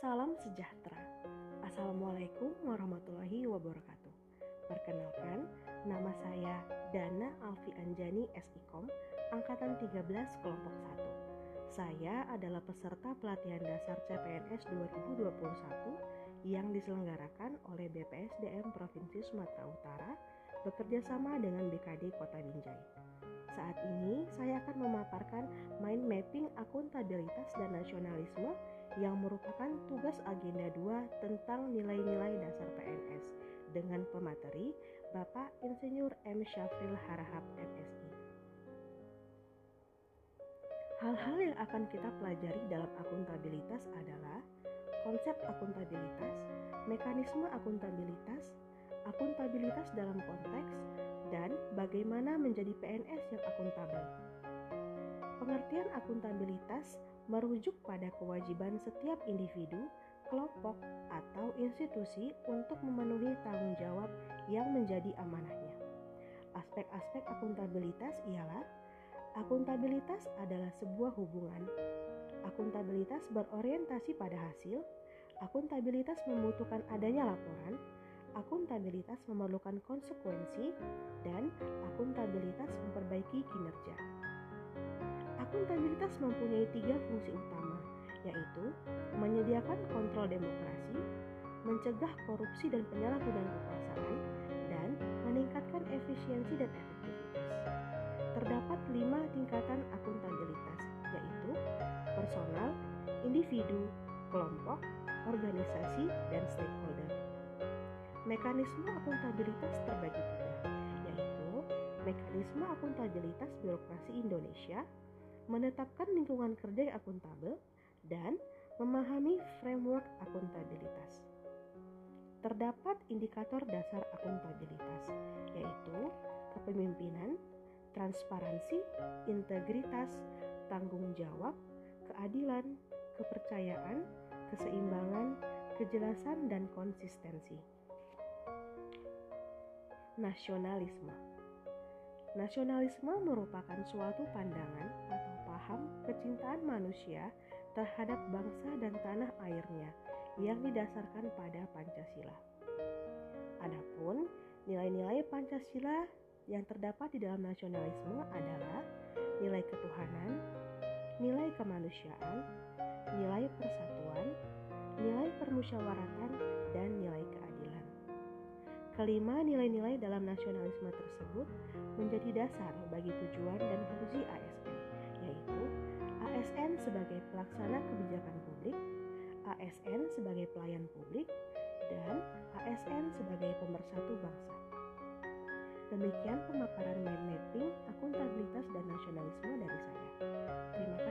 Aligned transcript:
Salam 0.00 0.32
sejahtera. 0.40 0.96
Assalamualaikum 1.60 2.56
warahmatullahi 2.64 3.44
wabarakatuh. 3.44 4.14
Perkenalkan, 4.64 5.44
nama 5.84 6.08
saya 6.24 6.64
Dana 6.88 7.28
Alfi 7.44 7.68
Anjani 7.76 8.24
SIKOM, 8.32 8.88
Angkatan 9.28 9.76
13 9.76 10.00
Kelompok 10.40 10.72
1. 11.68 11.68
Saya 11.68 12.24
adalah 12.32 12.64
peserta 12.64 13.12
pelatihan 13.20 13.60
dasar 13.60 14.00
CPNS 14.08 14.72
2021 14.72 16.48
yang 16.48 16.72
diselenggarakan 16.72 17.60
oleh 17.68 17.92
BPSDM 17.92 18.72
Provinsi 18.72 19.20
Sumatera 19.20 19.68
Utara 19.68 20.16
bekerja 20.64 21.04
sama 21.04 21.36
dengan 21.36 21.68
BKD 21.68 22.08
Kota 22.16 22.40
Binjai. 22.40 22.80
Saat 23.52 23.76
ini 23.84 24.24
saya 24.40 24.64
akan 24.64 24.80
memaparkan 24.80 25.44
mind 25.84 26.08
mapping 26.08 26.48
akuntabilitas 26.56 27.52
dan 27.60 27.76
nasionalisme 27.76 28.56
yang 28.98 29.14
merupakan 29.22 29.70
tugas 29.86 30.18
agenda 30.26 30.66
2 30.74 31.22
tentang 31.22 31.70
nilai-nilai 31.70 32.34
dasar 32.42 32.66
PNS 32.74 33.24
dengan 33.70 34.02
pemateri 34.10 34.74
Bapak 35.14 35.50
Insinyur 35.62 36.10
M. 36.26 36.42
Syafril 36.50 36.96
Harahap 37.06 37.44
MSI. 37.54 38.10
Hal-hal 41.00 41.36
yang 41.40 41.56
akan 41.56 41.88
kita 41.88 42.10
pelajari 42.20 42.62
dalam 42.68 42.90
akuntabilitas 43.00 43.88
adalah 43.96 44.44
konsep 45.06 45.32
akuntabilitas, 45.48 46.34
mekanisme 46.84 47.48
akuntabilitas, 47.56 48.42
akuntabilitas 49.08 49.86
dalam 49.96 50.18
konteks, 50.20 50.74
dan 51.32 51.54
bagaimana 51.78 52.36
menjadi 52.36 52.74
PNS 52.82 53.22
yang 53.32 53.42
akuntabel. 53.48 54.04
Pengertian 55.80 55.96
akuntabilitas 55.96 57.00
merujuk 57.32 57.72
pada 57.88 58.12
kewajiban 58.20 58.76
setiap 58.76 59.16
individu, 59.24 59.88
kelompok, 60.28 60.76
atau 61.08 61.56
institusi 61.56 62.36
untuk 62.44 62.76
memenuhi 62.84 63.32
tanggung 63.40 63.72
jawab 63.80 64.12
yang 64.52 64.68
menjadi 64.76 65.08
amanahnya. 65.16 65.72
Aspek-aspek 66.52 67.24
akuntabilitas 67.32 68.12
ialah 68.28 68.60
akuntabilitas 69.40 70.28
adalah 70.44 70.68
sebuah 70.84 71.16
hubungan. 71.16 71.64
Akuntabilitas 72.44 73.24
berorientasi 73.32 74.20
pada 74.20 74.36
hasil, 74.36 74.84
akuntabilitas 75.40 76.20
membutuhkan 76.28 76.84
adanya 76.92 77.24
laporan, 77.24 77.80
akuntabilitas 78.36 79.24
memerlukan 79.32 79.80
konsekuensi, 79.88 80.76
dan 81.24 81.48
akuntabilitas 81.88 82.68
memperbaiki 82.68 83.48
kinerja. 83.48 83.96
Akuntabilitas 85.60 86.16
mempunyai 86.24 86.64
tiga 86.72 86.96
fungsi 87.04 87.36
utama, 87.36 87.76
yaitu 88.24 88.72
menyediakan 89.20 89.76
kontrol 89.92 90.24
demokrasi, 90.24 90.96
mencegah 91.68 92.08
korupsi 92.24 92.72
dan 92.72 92.80
penyalahgunaan 92.88 93.44
kekuasaan, 93.44 94.16
dan 94.72 94.88
meningkatkan 95.28 95.84
efisiensi 95.92 96.56
dan 96.56 96.72
efektivitas. 96.72 97.44
Terdapat 98.40 98.80
lima 98.88 99.20
tingkatan 99.36 99.84
akuntabilitas, 99.92 100.80
yaitu 101.12 101.52
personal, 102.16 102.72
individu, 103.28 103.84
kelompok, 104.32 104.80
organisasi, 105.28 106.08
dan 106.32 106.40
stakeholder. 106.48 107.12
Mekanisme 108.24 108.88
akuntabilitas 108.96 109.76
terbagi 109.84 110.24
tiga, 110.24 110.72
yaitu 111.04 111.52
mekanisme 112.08 112.64
akuntabilitas 112.64 113.52
birokrasi 113.60 114.24
Indonesia, 114.24 114.88
menetapkan 115.50 116.06
lingkungan 116.14 116.54
kerja 116.54 116.88
yang 116.88 116.96
akuntabel, 116.96 117.58
dan 118.06 118.38
memahami 118.80 119.36
framework 119.60 120.06
akuntabilitas. 120.24 121.26
Terdapat 122.40 122.96
indikator 123.12 123.60
dasar 123.68 124.00
akuntabilitas, 124.16 125.12
yaitu 125.52 125.98
kepemimpinan, 126.56 127.36
transparansi, 127.92 128.80
integritas, 129.28 130.16
tanggung 130.72 131.12
jawab, 131.18 131.52
keadilan, 132.08 132.64
kepercayaan, 133.20 134.06
keseimbangan, 134.48 135.36
kejelasan, 135.76 136.48
dan 136.48 136.64
konsistensi. 136.72 137.60
Nasionalisme 140.16 141.12
Nasionalisme 142.38 143.10
merupakan 143.26 143.80
suatu 143.90 144.22
pandangan 144.30 144.88
atau 145.10 145.39
paham 145.70 145.86
kecintaan 146.02 146.66
manusia 146.66 147.30
terhadap 147.78 148.18
bangsa 148.34 148.70
dan 148.82 148.90
tanah 149.06 149.30
airnya 149.46 149.86
yang 150.42 150.58
didasarkan 150.66 151.30
pada 151.38 151.62
Pancasila. 151.70 152.34
Adapun 153.62 154.26
nilai-nilai 154.66 155.22
Pancasila 155.30 156.10
yang 156.50 156.66
terdapat 156.66 157.14
di 157.14 157.22
dalam 157.22 157.46
nasionalisme 157.46 158.18
adalah 158.34 158.82
nilai 159.38 159.62
ketuhanan, 159.70 160.42
nilai 161.22 161.54
kemanusiaan, 161.54 162.42
nilai 163.22 163.46
persatuan, 163.54 164.26
nilai 164.98 165.30
permusyawaratan, 165.38 166.30
dan 166.74 166.98
nilai 166.98 167.22
keadilan. 167.30 167.86
Kelima 168.98 169.38
nilai-nilai 169.46 170.02
dalam 170.02 170.26
nasionalisme 170.26 170.90
tersebut 170.90 171.46
menjadi 171.94 172.42
dasar 172.42 172.74
bagi 172.90 173.14
tujuan 173.14 173.62
dan 173.62 173.80
fungsi 173.86 174.18
ASN, 174.26 174.89
yaitu 175.40 175.64
ASN 176.20 176.76
sebagai 176.84 177.20
pelaksana 177.32 177.78
kebijakan 177.80 178.36
publik, 178.44 178.76
ASN 179.48 180.00
sebagai 180.12 180.46
pelayan 180.52 180.84
publik, 180.92 181.28
dan 181.88 182.20
ASN 182.60 183.08
sebagai 183.16 183.50
pemersatu 183.64 184.12
bangsa. 184.20 184.54
Demikian 185.90 186.38
pemaparan 186.46 187.02
mind 187.02 187.24
mapping, 187.34 187.72
akuntabilitas, 187.90 188.66
dan 188.70 188.84
nasionalisme 188.86 189.52
dari 189.58 189.78
saya. 189.90 190.10
Terima 190.76 190.98
kasih. 191.02 191.09